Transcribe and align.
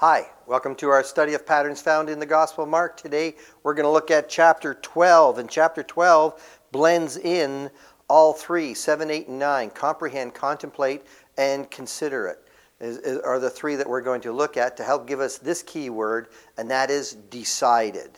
Hi, 0.00 0.28
welcome 0.46 0.74
to 0.74 0.90
our 0.90 1.02
study 1.02 1.32
of 1.32 1.46
patterns 1.46 1.80
found 1.80 2.10
in 2.10 2.18
the 2.18 2.26
Gospel 2.26 2.64
of 2.64 2.68
Mark. 2.68 2.98
Today 2.98 3.34
we're 3.62 3.72
going 3.72 3.86
to 3.86 3.90
look 3.90 4.10
at 4.10 4.28
chapter 4.28 4.74
12, 4.74 5.38
and 5.38 5.48
chapter 5.48 5.82
12 5.82 6.60
blends 6.70 7.16
in 7.16 7.70
all 8.06 8.34
three 8.34 8.74
7, 8.74 9.10
8, 9.10 9.28
and 9.28 9.38
9 9.38 9.70
comprehend, 9.70 10.34
contemplate, 10.34 11.06
and 11.38 11.70
consider 11.70 12.26
it. 12.26 12.46
Is, 12.78 12.98
is, 12.98 13.20
are 13.20 13.38
the 13.38 13.48
three 13.48 13.74
that 13.74 13.88
we're 13.88 14.02
going 14.02 14.20
to 14.20 14.32
look 14.32 14.58
at 14.58 14.76
to 14.76 14.84
help 14.84 15.06
give 15.06 15.20
us 15.20 15.38
this 15.38 15.62
key 15.62 15.88
word, 15.88 16.28
and 16.58 16.70
that 16.70 16.90
is 16.90 17.14
decided. 17.30 18.10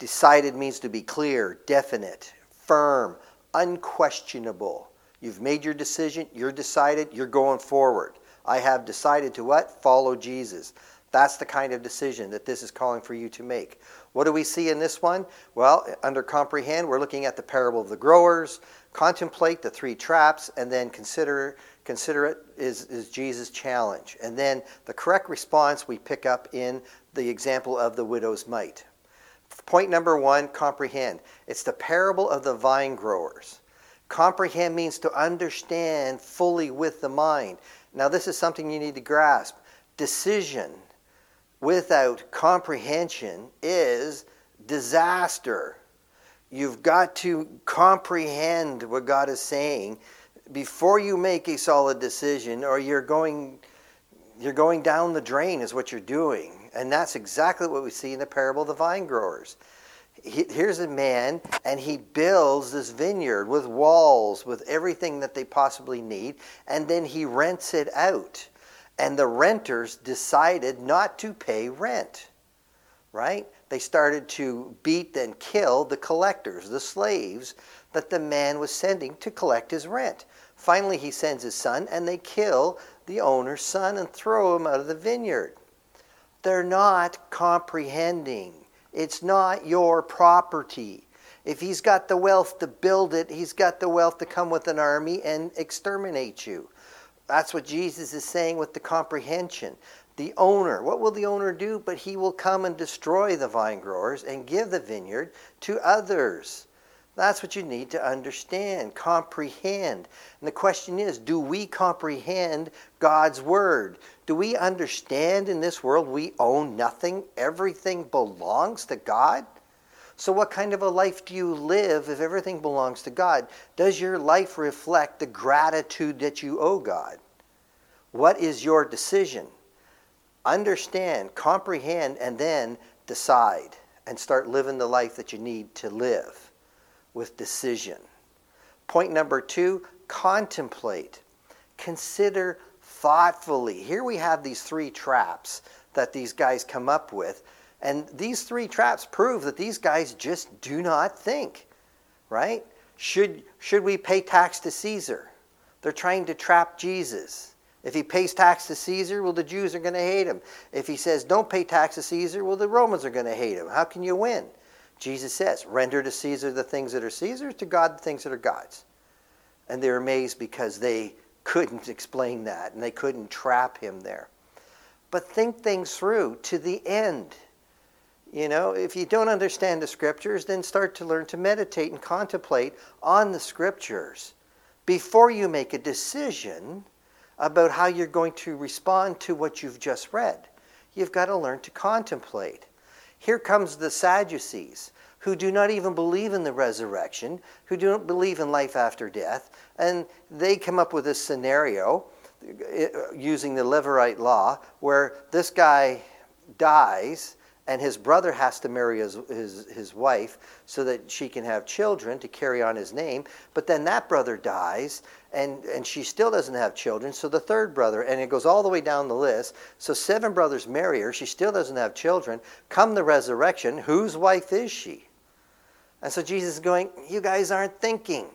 Decided 0.00 0.56
means 0.56 0.80
to 0.80 0.88
be 0.88 1.02
clear, 1.02 1.60
definite, 1.66 2.34
firm, 2.50 3.14
unquestionable. 3.54 4.90
You've 5.20 5.40
made 5.40 5.64
your 5.64 5.74
decision, 5.74 6.26
you're 6.34 6.50
decided, 6.50 7.10
you're 7.12 7.28
going 7.28 7.60
forward. 7.60 8.14
I 8.46 8.58
have 8.58 8.84
decided 8.84 9.34
to 9.34 9.44
what? 9.44 9.82
Follow 9.82 10.16
Jesus. 10.16 10.72
That's 11.12 11.38
the 11.38 11.44
kind 11.44 11.72
of 11.72 11.82
decision 11.82 12.30
that 12.30 12.46
this 12.46 12.62
is 12.62 12.70
calling 12.70 13.00
for 13.00 13.14
you 13.14 13.28
to 13.30 13.42
make. 13.42 13.80
What 14.12 14.24
do 14.24 14.32
we 14.32 14.44
see 14.44 14.68
in 14.68 14.78
this 14.78 15.02
one? 15.02 15.26
Well, 15.54 15.84
under 16.04 16.22
comprehend, 16.22 16.86
we're 16.88 17.00
looking 17.00 17.24
at 17.24 17.36
the 17.36 17.42
parable 17.42 17.80
of 17.80 17.88
the 17.88 17.96
growers, 17.96 18.60
contemplate 18.92 19.60
the 19.60 19.70
three 19.70 19.94
traps, 19.94 20.50
and 20.56 20.70
then 20.70 20.88
consider 20.90 21.56
consider 21.84 22.26
it 22.26 22.38
is, 22.56 22.84
is 22.84 23.10
Jesus' 23.10 23.50
challenge. 23.50 24.16
And 24.22 24.38
then 24.38 24.62
the 24.84 24.94
correct 24.94 25.28
response 25.28 25.88
we 25.88 25.98
pick 25.98 26.26
up 26.26 26.46
in 26.52 26.80
the 27.14 27.28
example 27.28 27.76
of 27.76 27.96
the 27.96 28.04
widow's 28.04 28.46
mite. 28.46 28.84
Point 29.66 29.90
number 29.90 30.16
one, 30.16 30.46
comprehend. 30.48 31.20
It's 31.48 31.64
the 31.64 31.72
parable 31.72 32.30
of 32.30 32.44
the 32.44 32.54
vine 32.54 32.94
growers. 32.94 33.60
Comprehend 34.08 34.74
means 34.74 34.98
to 34.98 35.12
understand 35.12 36.20
fully 36.20 36.70
with 36.70 37.00
the 37.00 37.08
mind. 37.08 37.58
Now, 37.92 38.08
this 38.08 38.28
is 38.28 38.38
something 38.38 38.70
you 38.70 38.78
need 38.78 38.94
to 38.94 39.00
grasp. 39.00 39.56
Decision 39.96 40.72
without 41.60 42.30
comprehension 42.30 43.48
is 43.62 44.24
disaster. 44.66 45.76
You've 46.50 46.82
got 46.82 47.14
to 47.16 47.48
comprehend 47.64 48.82
what 48.82 49.04
God 49.04 49.28
is 49.28 49.40
saying 49.40 49.98
before 50.52 50.98
you 50.98 51.16
make 51.16 51.48
a 51.48 51.56
solid 51.56 52.00
decision, 52.00 52.64
or 52.64 52.78
you're 52.78 53.02
going, 53.02 53.58
you're 54.40 54.52
going 54.52 54.82
down 54.82 55.12
the 55.12 55.20
drain, 55.20 55.60
is 55.60 55.74
what 55.74 55.92
you're 55.92 56.00
doing. 56.00 56.70
And 56.74 56.90
that's 56.90 57.14
exactly 57.14 57.68
what 57.68 57.84
we 57.84 57.90
see 57.90 58.12
in 58.12 58.18
the 58.18 58.26
parable 58.26 58.62
of 58.62 58.68
the 58.68 58.74
vine 58.74 59.06
growers. 59.06 59.56
He, 60.22 60.44
here's 60.50 60.80
a 60.80 60.88
man, 60.88 61.40
and 61.64 61.80
he 61.80 61.96
builds 61.96 62.72
this 62.72 62.90
vineyard 62.90 63.46
with 63.46 63.66
walls, 63.66 64.44
with 64.44 64.62
everything 64.68 65.20
that 65.20 65.34
they 65.34 65.44
possibly 65.44 66.02
need, 66.02 66.36
and 66.66 66.86
then 66.86 67.04
he 67.04 67.24
rents 67.24 67.74
it 67.74 67.88
out 67.94 68.48
and 69.00 69.18
the 69.18 69.26
renters 69.26 69.96
decided 69.96 70.78
not 70.78 71.18
to 71.18 71.32
pay 71.32 71.70
rent. 71.70 72.28
Right? 73.12 73.48
They 73.70 73.78
started 73.78 74.28
to 74.30 74.76
beat 74.82 75.16
and 75.16 75.38
kill 75.38 75.84
the 75.84 75.96
collectors, 75.96 76.68
the 76.68 76.78
slaves 76.78 77.54
that 77.94 78.10
the 78.10 78.20
man 78.20 78.58
was 78.58 78.70
sending 78.70 79.16
to 79.16 79.30
collect 79.30 79.70
his 79.70 79.86
rent. 79.86 80.26
Finally, 80.54 80.98
he 80.98 81.10
sends 81.10 81.42
his 81.42 81.54
son, 81.54 81.88
and 81.90 82.06
they 82.06 82.18
kill 82.18 82.78
the 83.06 83.22
owner's 83.22 83.62
son 83.62 83.96
and 83.96 84.12
throw 84.12 84.54
him 84.54 84.66
out 84.66 84.80
of 84.80 84.86
the 84.86 84.94
vineyard. 84.94 85.56
They're 86.42 86.62
not 86.62 87.30
comprehending. 87.30 88.59
It's 88.92 89.22
not 89.22 89.66
your 89.66 90.02
property. 90.02 91.06
If 91.44 91.60
he's 91.60 91.80
got 91.80 92.08
the 92.08 92.16
wealth 92.16 92.58
to 92.58 92.66
build 92.66 93.14
it, 93.14 93.30
he's 93.30 93.52
got 93.52 93.80
the 93.80 93.88
wealth 93.88 94.18
to 94.18 94.26
come 94.26 94.50
with 94.50 94.68
an 94.68 94.78
army 94.78 95.22
and 95.22 95.50
exterminate 95.56 96.46
you. 96.46 96.68
That's 97.26 97.54
what 97.54 97.64
Jesus 97.64 98.12
is 98.12 98.24
saying 98.24 98.56
with 98.56 98.74
the 98.74 98.80
comprehension. 98.80 99.76
The 100.16 100.34
owner, 100.36 100.82
what 100.82 101.00
will 101.00 101.12
the 101.12 101.26
owner 101.26 101.52
do? 101.52 101.78
But 101.78 101.96
he 101.96 102.16
will 102.16 102.32
come 102.32 102.64
and 102.64 102.76
destroy 102.76 103.36
the 103.36 103.48
vine 103.48 103.80
growers 103.80 104.24
and 104.24 104.46
give 104.46 104.70
the 104.70 104.80
vineyard 104.80 105.32
to 105.60 105.78
others. 105.86 106.66
That's 107.16 107.42
what 107.42 107.54
you 107.56 107.62
need 107.62 107.90
to 107.90 108.04
understand, 108.04 108.94
comprehend. 108.94 110.08
And 110.40 110.48
the 110.48 110.52
question 110.52 110.98
is 110.98 111.18
do 111.18 111.38
we 111.38 111.66
comprehend 111.66 112.70
God's 112.98 113.40
word? 113.42 113.98
Do 114.30 114.36
we 114.36 114.54
understand 114.56 115.48
in 115.48 115.60
this 115.60 115.82
world 115.82 116.06
we 116.06 116.34
own 116.38 116.76
nothing? 116.76 117.24
Everything 117.36 118.04
belongs 118.04 118.84
to 118.84 118.94
God? 118.94 119.44
So, 120.14 120.30
what 120.30 120.52
kind 120.52 120.72
of 120.72 120.82
a 120.82 120.88
life 120.88 121.24
do 121.24 121.34
you 121.34 121.52
live 121.52 122.08
if 122.08 122.20
everything 122.20 122.60
belongs 122.60 123.02
to 123.02 123.10
God? 123.10 123.48
Does 123.74 124.00
your 124.00 124.20
life 124.20 124.56
reflect 124.56 125.18
the 125.18 125.26
gratitude 125.26 126.20
that 126.20 126.44
you 126.44 126.60
owe 126.60 126.78
God? 126.78 127.16
What 128.12 128.38
is 128.38 128.64
your 128.64 128.84
decision? 128.84 129.48
Understand, 130.44 131.34
comprehend, 131.34 132.16
and 132.18 132.38
then 132.38 132.78
decide 133.08 133.76
and 134.06 134.16
start 134.16 134.48
living 134.48 134.78
the 134.78 134.86
life 134.86 135.16
that 135.16 135.32
you 135.32 135.40
need 135.40 135.74
to 135.74 135.90
live 135.90 136.52
with 137.14 137.36
decision. 137.36 137.98
Point 138.86 139.10
number 139.10 139.40
two 139.40 139.84
contemplate. 140.06 141.20
Consider 141.78 142.60
thoughtfully. 143.00 143.82
Here 143.82 144.04
we 144.04 144.16
have 144.16 144.42
these 144.42 144.62
three 144.62 144.90
traps 144.90 145.62
that 145.94 146.12
these 146.12 146.32
guys 146.32 146.64
come 146.64 146.88
up 146.88 147.12
with 147.12 147.42
and 147.82 148.06
these 148.12 148.42
three 148.42 148.68
traps 148.68 149.06
prove 149.10 149.42
that 149.42 149.56
these 149.56 149.78
guys 149.78 150.14
just 150.14 150.60
do 150.60 150.82
not 150.82 151.18
think, 151.18 151.66
right? 152.28 152.64
Should, 152.96 153.42
should 153.58 153.82
we 153.82 153.96
pay 153.96 154.20
tax 154.20 154.60
to 154.60 154.70
Caesar? 154.70 155.30
They're 155.80 155.92
trying 155.92 156.26
to 156.26 156.34
trap 156.34 156.76
Jesus. 156.76 157.54
If 157.82 157.94
he 157.94 158.02
pays 158.02 158.34
tax 158.34 158.66
to 158.66 158.74
Caesar, 158.74 159.22
well, 159.22 159.32
the 159.32 159.42
Jews 159.42 159.74
are 159.74 159.80
going 159.80 159.94
to 159.94 160.00
hate 160.00 160.26
him. 160.26 160.42
If 160.72 160.86
he 160.86 160.96
says, 160.96 161.24
don't 161.24 161.48
pay 161.48 161.64
tax 161.64 161.94
to 161.94 162.02
Caesar, 162.02 162.44
well, 162.44 162.56
the 162.56 162.68
Romans 162.68 163.06
are 163.06 163.10
going 163.10 163.24
to 163.24 163.34
hate 163.34 163.56
him. 163.56 163.68
How 163.68 163.84
can 163.84 164.02
you 164.02 164.14
win? 164.14 164.44
Jesus 164.98 165.32
says, 165.32 165.64
render 165.64 166.02
to 166.02 166.10
Caesar 166.10 166.52
the 166.52 166.62
things 166.62 166.92
that 166.92 167.02
are 167.02 167.08
Caesar's, 167.08 167.54
to 167.54 167.64
God 167.64 167.96
the 167.96 168.02
things 168.02 168.22
that 168.24 168.32
are 168.34 168.36
God's. 168.36 168.84
And 169.70 169.82
they're 169.82 169.96
amazed 169.96 170.38
because 170.38 170.78
they 170.78 171.14
couldn't 171.50 171.88
explain 171.88 172.44
that 172.44 172.74
and 172.74 172.80
they 172.80 172.92
couldn't 172.92 173.28
trap 173.28 173.76
him 173.78 173.98
there. 174.02 174.28
But 175.10 175.26
think 175.26 175.58
things 175.58 175.96
through 175.96 176.38
to 176.42 176.60
the 176.60 176.80
end. 176.86 177.34
You 178.32 178.48
know, 178.48 178.70
if 178.70 178.94
you 178.94 179.04
don't 179.04 179.28
understand 179.28 179.82
the 179.82 179.88
scriptures, 179.88 180.44
then 180.44 180.62
start 180.62 180.94
to 180.94 181.04
learn 181.04 181.26
to 181.26 181.36
meditate 181.36 181.90
and 181.90 182.00
contemplate 182.00 182.74
on 183.02 183.32
the 183.32 183.40
scriptures 183.40 184.34
before 184.86 185.32
you 185.32 185.48
make 185.48 185.72
a 185.74 185.78
decision 185.78 186.84
about 187.40 187.72
how 187.72 187.86
you're 187.86 188.06
going 188.06 188.34
to 188.34 188.54
respond 188.54 189.18
to 189.18 189.34
what 189.34 189.60
you've 189.60 189.80
just 189.80 190.12
read. 190.12 190.46
You've 190.94 191.10
got 191.10 191.26
to 191.26 191.36
learn 191.36 191.58
to 191.62 191.72
contemplate. 191.72 192.66
Here 193.18 193.40
comes 193.40 193.74
the 193.74 193.90
Sadducees, 193.90 194.92
who 195.20 195.36
do 195.36 195.52
not 195.52 195.70
even 195.70 195.94
believe 195.94 196.32
in 196.32 196.44
the 196.44 196.52
resurrection, 196.52 197.40
who 197.66 197.76
don't 197.76 198.06
believe 198.06 198.40
in 198.40 198.50
life 198.50 198.74
after 198.74 199.08
death, 199.08 199.50
and 199.78 200.06
they 200.30 200.56
come 200.56 200.78
up 200.78 200.92
with 200.92 201.04
this 201.04 201.22
scenario 201.22 202.04
uh, 202.42 203.12
using 203.14 203.54
the 203.54 203.62
Levirate 203.62 204.18
law 204.18 204.58
where 204.80 205.18
this 205.30 205.50
guy 205.50 206.00
dies 206.58 207.36
and 207.66 207.80
his 207.80 207.96
brother 207.96 208.32
has 208.32 208.58
to 208.58 208.68
marry 208.68 208.98
his, 208.98 209.16
his, 209.28 209.66
his 209.66 209.94
wife 209.94 210.38
so 210.66 210.82
that 210.82 211.08
she 211.08 211.28
can 211.28 211.44
have 211.44 211.64
children 211.66 212.18
to 212.18 212.26
carry 212.26 212.62
on 212.62 212.74
his 212.74 212.92
name. 212.92 213.22
But 213.54 213.66
then 213.68 213.84
that 213.84 214.08
brother 214.08 214.36
dies, 214.36 215.02
and, 215.32 215.64
and 215.66 215.86
she 215.86 216.02
still 216.02 216.32
doesn't 216.32 216.54
have 216.54 216.74
children. 216.74 217.12
So 217.12 217.28
the 217.28 217.38
third 217.38 217.72
brother, 217.72 218.02
and 218.02 218.20
it 218.20 218.28
goes 218.28 218.44
all 218.44 218.64
the 218.64 218.68
way 218.68 218.80
down 218.80 219.06
the 219.06 219.14
list. 219.14 219.54
So 219.78 219.94
seven 219.94 220.32
brothers 220.32 220.66
marry 220.66 221.00
her. 221.02 221.12
She 221.12 221.26
still 221.26 221.52
doesn't 221.52 221.76
have 221.76 221.94
children. 221.94 222.40
Come 222.70 222.94
the 222.94 223.04
resurrection, 223.04 223.78
whose 223.78 224.16
wife 224.16 224.52
is 224.52 224.72
she? 224.72 225.06
And 226.02 226.12
so 226.12 226.22
Jesus 226.22 226.54
is 226.54 226.60
going, 226.60 226.90
You 227.08 227.20
guys 227.20 227.50
aren't 227.50 227.80
thinking. 227.80 228.26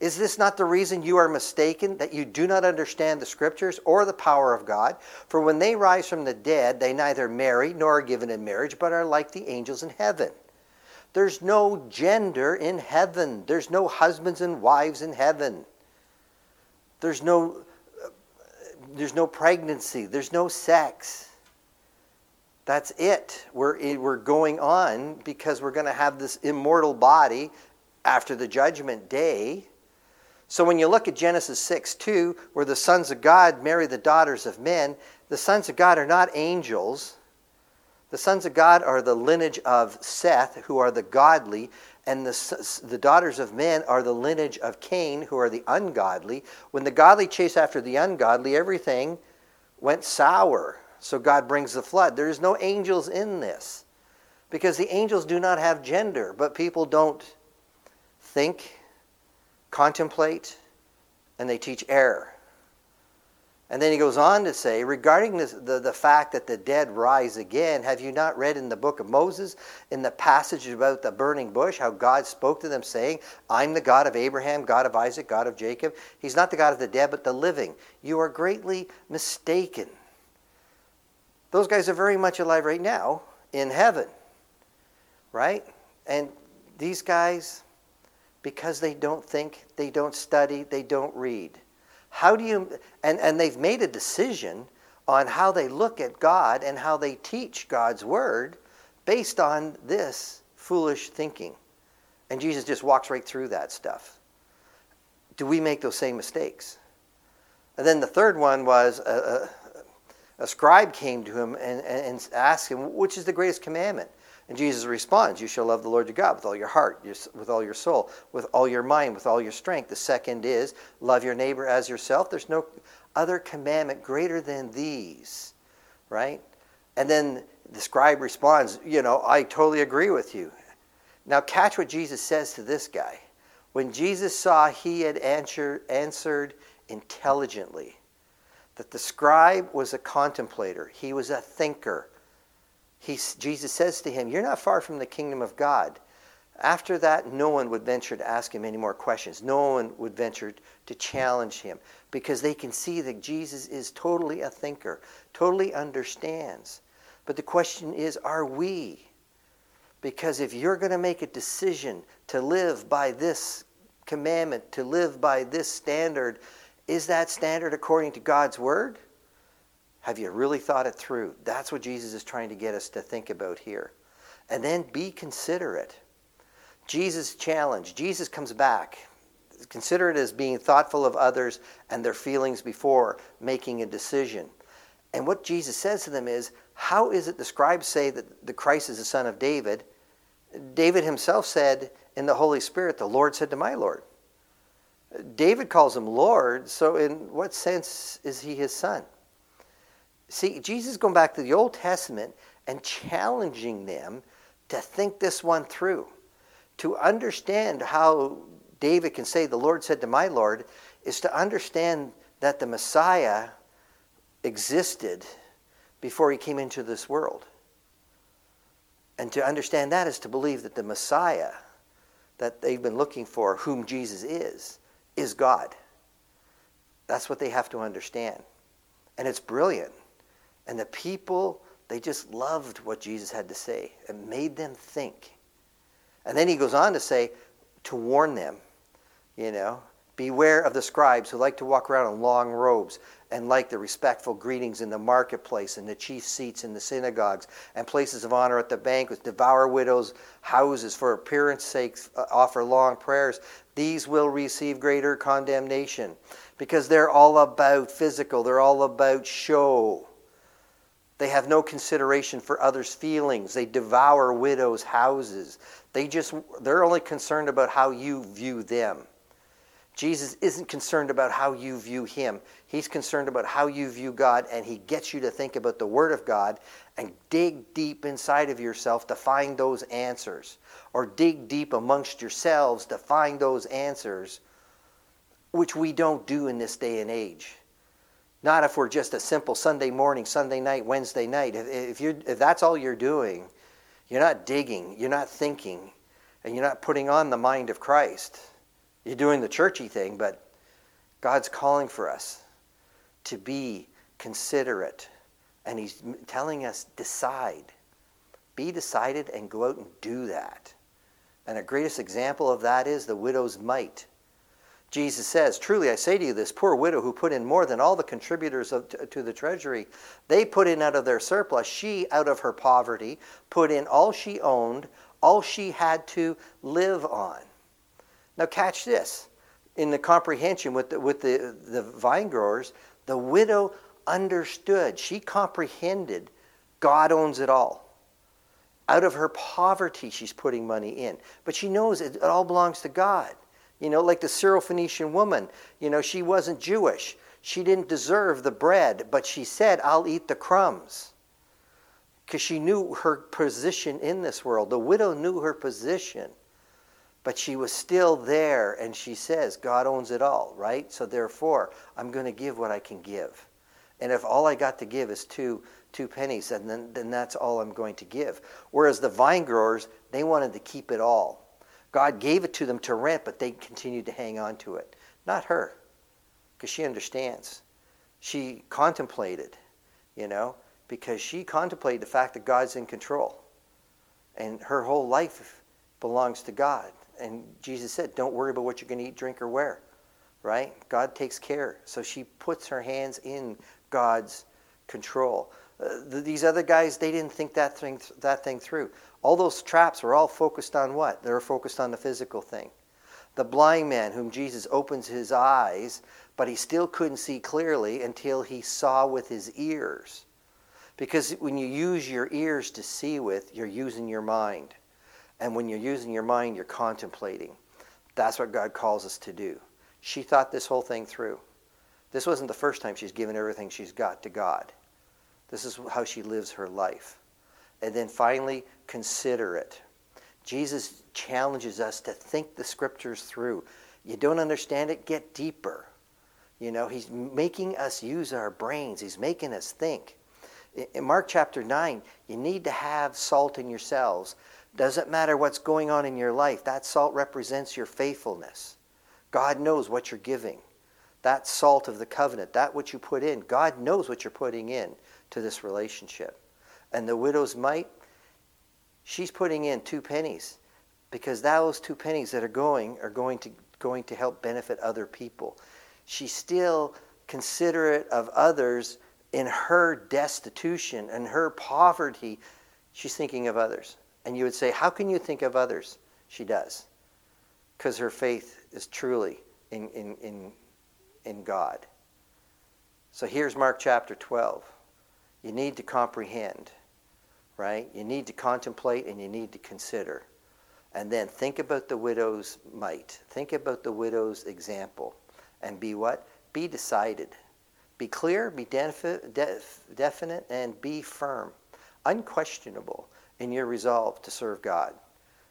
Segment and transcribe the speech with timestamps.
[0.00, 3.78] Is this not the reason you are mistaken, that you do not understand the Scriptures
[3.84, 4.96] or the power of God?
[5.28, 8.80] For when they rise from the dead, they neither marry nor are given in marriage,
[8.80, 10.32] but are like the angels in heaven.
[11.12, 13.44] There's no gender in heaven.
[13.46, 15.64] There's no husbands and wives in heaven.
[17.00, 17.62] There's no,
[18.04, 18.08] uh,
[18.96, 20.06] there's no pregnancy.
[20.06, 21.28] There's no sex.
[22.64, 23.46] That's it.
[23.52, 27.50] We're, we're going on because we're going to have this immortal body
[28.04, 29.64] after the judgment day.
[30.48, 33.98] So when you look at Genesis 6 2, where the sons of God marry the
[33.98, 34.96] daughters of men,
[35.28, 37.16] the sons of God are not angels.
[38.10, 41.70] The sons of God are the lineage of Seth, who are the godly,
[42.06, 46.44] and the, the daughters of men are the lineage of Cain, who are the ungodly.
[46.72, 49.16] When the godly chase after the ungodly, everything
[49.80, 50.81] went sour.
[51.02, 52.14] So God brings the flood.
[52.14, 53.84] There's no angels in this
[54.50, 57.34] because the angels do not have gender, but people don't
[58.20, 58.78] think,
[59.72, 60.56] contemplate,
[61.40, 62.32] and they teach error.
[63.68, 66.88] And then he goes on to say, regarding this, the, the fact that the dead
[66.90, 69.56] rise again, have you not read in the book of Moses,
[69.90, 73.18] in the passage about the burning bush, how God spoke to them, saying,
[73.50, 75.94] I'm the God of Abraham, God of Isaac, God of Jacob?
[76.20, 77.74] He's not the God of the dead, but the living.
[78.02, 79.88] You are greatly mistaken.
[81.52, 83.22] Those guys are very much alive right now
[83.52, 84.08] in heaven,
[85.30, 85.64] right?
[86.06, 86.28] And
[86.78, 87.62] these guys,
[88.42, 91.52] because they don't think, they don't study, they don't read
[92.14, 92.68] how do you,
[93.02, 94.66] and, and they've made a decision
[95.08, 98.58] on how they look at God and how they teach God's word
[99.06, 101.54] based on this foolish thinking.
[102.28, 104.18] And Jesus just walks right through that stuff.
[105.38, 106.76] Do we make those same mistakes?
[107.78, 109.48] And then the third one was a, a,
[110.42, 114.10] a scribe came to him and, and asked him, Which is the greatest commandment?
[114.48, 117.48] And Jesus responds, You shall love the Lord your God with all your heart, with
[117.48, 119.88] all your soul, with all your mind, with all your strength.
[119.88, 122.28] The second is, Love your neighbor as yourself.
[122.28, 122.66] There's no
[123.14, 125.54] other commandment greater than these,
[126.10, 126.40] right?
[126.96, 130.50] And then the scribe responds, You know, I totally agree with you.
[131.24, 133.20] Now, catch what Jesus says to this guy.
[133.74, 136.54] When Jesus saw he had answer, answered
[136.88, 137.96] intelligently,
[138.76, 142.08] that the scribe was a contemplator, he was a thinker
[143.02, 145.98] he, Jesus says to him, You're not far from the kingdom of God.
[146.60, 149.42] After that, no one would venture to ask him any more questions.
[149.42, 150.54] No one would venture
[150.86, 151.80] to challenge him
[152.12, 155.00] because they can see that Jesus is totally a thinker,
[155.34, 156.80] totally understands.
[157.26, 159.08] But the question is, are we?
[160.00, 163.64] Because if you're going to make a decision to live by this
[164.06, 166.38] commandment, to live by this standard,
[166.88, 168.98] is that standard according to God's word?
[170.00, 171.34] Have you really thought it through?
[171.44, 173.92] That's what Jesus is trying to get us to think about here.
[174.50, 175.96] And then be considerate.
[176.86, 177.94] Jesus' challenge.
[177.94, 178.98] Jesus comes back.
[179.68, 184.48] Consider it as being thoughtful of others and their feelings before making a decision.
[185.14, 188.52] And what Jesus says to them is, How is it the scribes say that the
[188.52, 189.84] Christ is the son of David?
[190.74, 194.02] David himself said in the Holy Spirit, The Lord said to my Lord.
[195.34, 199.04] David calls him Lord, so in what sense is he his son?
[200.28, 202.34] See, Jesus is going back to the Old Testament
[202.66, 204.22] and challenging them
[204.68, 206.06] to think this one through.
[206.78, 208.38] To understand how
[208.80, 210.64] David can say, The Lord said to my Lord,
[211.04, 213.50] is to understand that the Messiah
[214.42, 215.26] existed
[216.00, 217.44] before he came into this world.
[219.18, 221.52] And to understand that is to believe that the Messiah
[222.38, 224.78] that they've been looking for, whom Jesus is,
[225.16, 225.74] is God.
[227.06, 228.42] That's what they have to understand.
[229.18, 229.92] And it's brilliant.
[230.66, 233.92] And the people, they just loved what Jesus had to say.
[234.08, 235.32] It made them think.
[236.24, 237.32] And then he goes on to say,
[237.84, 238.56] to warn them,
[239.36, 239.82] you know,
[240.16, 242.98] beware of the scribes who like to walk around in long robes
[243.30, 247.48] and like the respectful greetings in the marketplace and the chief seats in the synagogues
[247.74, 250.12] and places of honor at the banquets, devour widows'
[250.42, 253.40] houses for appearance sake, uh, offer long prayers.
[253.74, 256.14] These will receive greater condemnation
[256.58, 260.06] because they're all about physical, they're all about show.
[261.16, 263.54] They have no consideration for others' feelings.
[263.54, 265.58] They devour widows' houses.
[265.92, 269.06] They just they're only concerned about how you view them.
[269.94, 272.40] Jesus isn't concerned about how you view him.
[272.66, 275.86] He's concerned about how you view God and he gets you to think about the
[275.86, 276.60] word of God
[276.96, 280.58] and dig deep inside of yourself to find those answers
[280.94, 284.40] or dig deep amongst yourselves to find those answers
[285.50, 287.54] which we don't do in this day and age.
[288.42, 291.54] Not if we're just a simple Sunday morning, Sunday night, Wednesday night.
[291.54, 293.44] If, you're, if that's all you're doing,
[294.08, 295.92] you're not digging, you're not thinking,
[296.42, 298.40] and you're not putting on the mind of Christ.
[299.04, 300.46] You're doing the churchy thing, but
[301.20, 302.42] God's calling for us
[303.24, 305.08] to be considerate.
[305.66, 307.64] And He's telling us, decide.
[308.54, 310.72] Be decided and go out and do that.
[311.46, 314.06] And a greatest example of that is the widow's mite.
[314.90, 317.80] Jesus says, Truly I say to you, this poor widow who put in more than
[317.80, 319.86] all the contributors of, to the treasury,
[320.28, 321.66] they put in out of their surplus.
[321.66, 323.18] She, out of her poverty,
[323.48, 324.86] put in all she owned,
[325.22, 327.40] all she had to live on.
[328.36, 329.28] Now, catch this.
[329.76, 332.72] In the comprehension with the, with the, the vine growers,
[333.06, 333.72] the widow
[334.06, 334.98] understood.
[334.98, 336.30] She comprehended
[336.80, 337.88] God owns it all.
[338.88, 341.16] Out of her poverty, she's putting money in.
[341.44, 343.34] But she knows it, it all belongs to God.
[343.80, 345.48] You know, like the Syrophoenician woman,
[345.80, 347.16] you know, she wasn't Jewish.
[347.40, 351.12] She didn't deserve the bread, but she said, I'll eat the crumbs.
[352.26, 354.70] Because she knew her position in this world.
[354.70, 356.30] The widow knew her position.
[357.24, 360.90] But she was still there, and she says, God owns it all, right?
[360.92, 363.46] So therefore, I'm going to give what I can give.
[364.00, 365.62] And if all I got to give is two,
[365.92, 368.40] two pennies, and then, then that's all I'm going to give.
[368.72, 371.46] Whereas the vine growers, they wanted to keep it all.
[371.92, 374.96] God gave it to them to rent, but they continued to hang on to it.
[375.24, 375.76] Not her,
[376.56, 377.62] because she understands.
[378.18, 379.56] She contemplated,
[380.16, 380.56] you know,
[380.88, 383.44] because she contemplated the fact that God's in control.
[384.36, 385.62] And her whole life
[386.00, 386.90] belongs to God.
[387.22, 389.80] And Jesus said, Don't worry about what you're going to eat, drink, or wear.
[390.42, 390.72] Right?
[390.88, 391.78] God takes care.
[391.84, 393.56] So she puts her hands in
[393.90, 394.44] God's
[394.88, 395.52] control.
[395.82, 398.90] Uh, these other guys, they didn't think that thing, that thing through.
[399.22, 401.22] All those traps were all focused on what?
[401.22, 402.70] They were focused on the physical thing.
[403.34, 406.02] The blind man, whom Jesus opens his eyes,
[406.36, 410.26] but he still couldn't see clearly until he saw with his ears.
[410.96, 414.74] Because when you use your ears to see with, you're using your mind.
[415.42, 417.50] And when you're using your mind, you're contemplating.
[418.14, 419.58] That's what God calls us to do.
[420.00, 421.40] She thought this whole thing through.
[422.12, 424.72] This wasn't the first time she's given everything she's got to God.
[425.48, 427.18] This is how she lives her life.
[427.82, 429.82] And then finally, consider it.
[430.44, 433.64] Jesus challenges us to think the scriptures through.
[434.04, 435.86] You don't understand it, get deeper.
[436.60, 440.16] You know, he's making us use our brains, he's making us think.
[440.94, 444.36] In Mark chapter 9, you need to have salt in yourselves
[444.76, 448.76] doesn't matter what's going on in your life, that salt represents your faithfulness.
[449.30, 450.58] God knows what you're giving.
[451.22, 454.70] That salt of the covenant, that what you put in, God knows what you're putting
[454.70, 454.94] in
[455.30, 456.40] to this relationship.
[456.92, 457.88] And the widow's mite,
[459.04, 460.58] she's putting in two pennies
[461.10, 465.06] because those two pennies that are going are going to going to help benefit other
[465.06, 465.58] people.
[466.04, 466.94] She's still
[467.26, 468.98] considerate of others
[469.32, 472.38] in her destitution and her poverty.
[472.92, 473.96] She's thinking of others.
[474.24, 475.98] And you would say, How can you think of others?
[476.28, 476.86] She does.
[477.76, 480.52] Because her faith is truly in, in, in,
[481.24, 481.86] in God.
[483.10, 484.64] So here's Mark chapter 12.
[485.42, 486.70] You need to comprehend,
[487.56, 487.88] right?
[487.92, 490.22] You need to contemplate and you need to consider.
[490.94, 493.20] And then think about the widow's mite.
[493.30, 495.14] Think about the widow's example.
[495.62, 496.28] And be what?
[496.52, 497.30] Be decided.
[497.98, 501.52] Be clear, be definite, and be firm.
[502.06, 503.08] Unquestionable
[503.38, 504.94] in your resolve to serve God.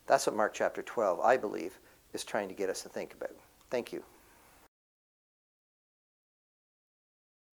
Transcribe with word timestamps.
That's 0.08 0.26
what 0.26 0.36
Mark 0.36 0.54
chapter 0.54 0.82
12, 0.82 1.20
I 1.20 1.38
believe, 1.38 1.80
is 2.14 2.24
trying 2.24 2.50
to 2.50 2.56
get 2.56 2.70
us 2.70 2.82
to 2.84 2.90
think 2.90 3.14
about. 3.14 3.32
Thank 3.70 3.94
you. 3.94 4.04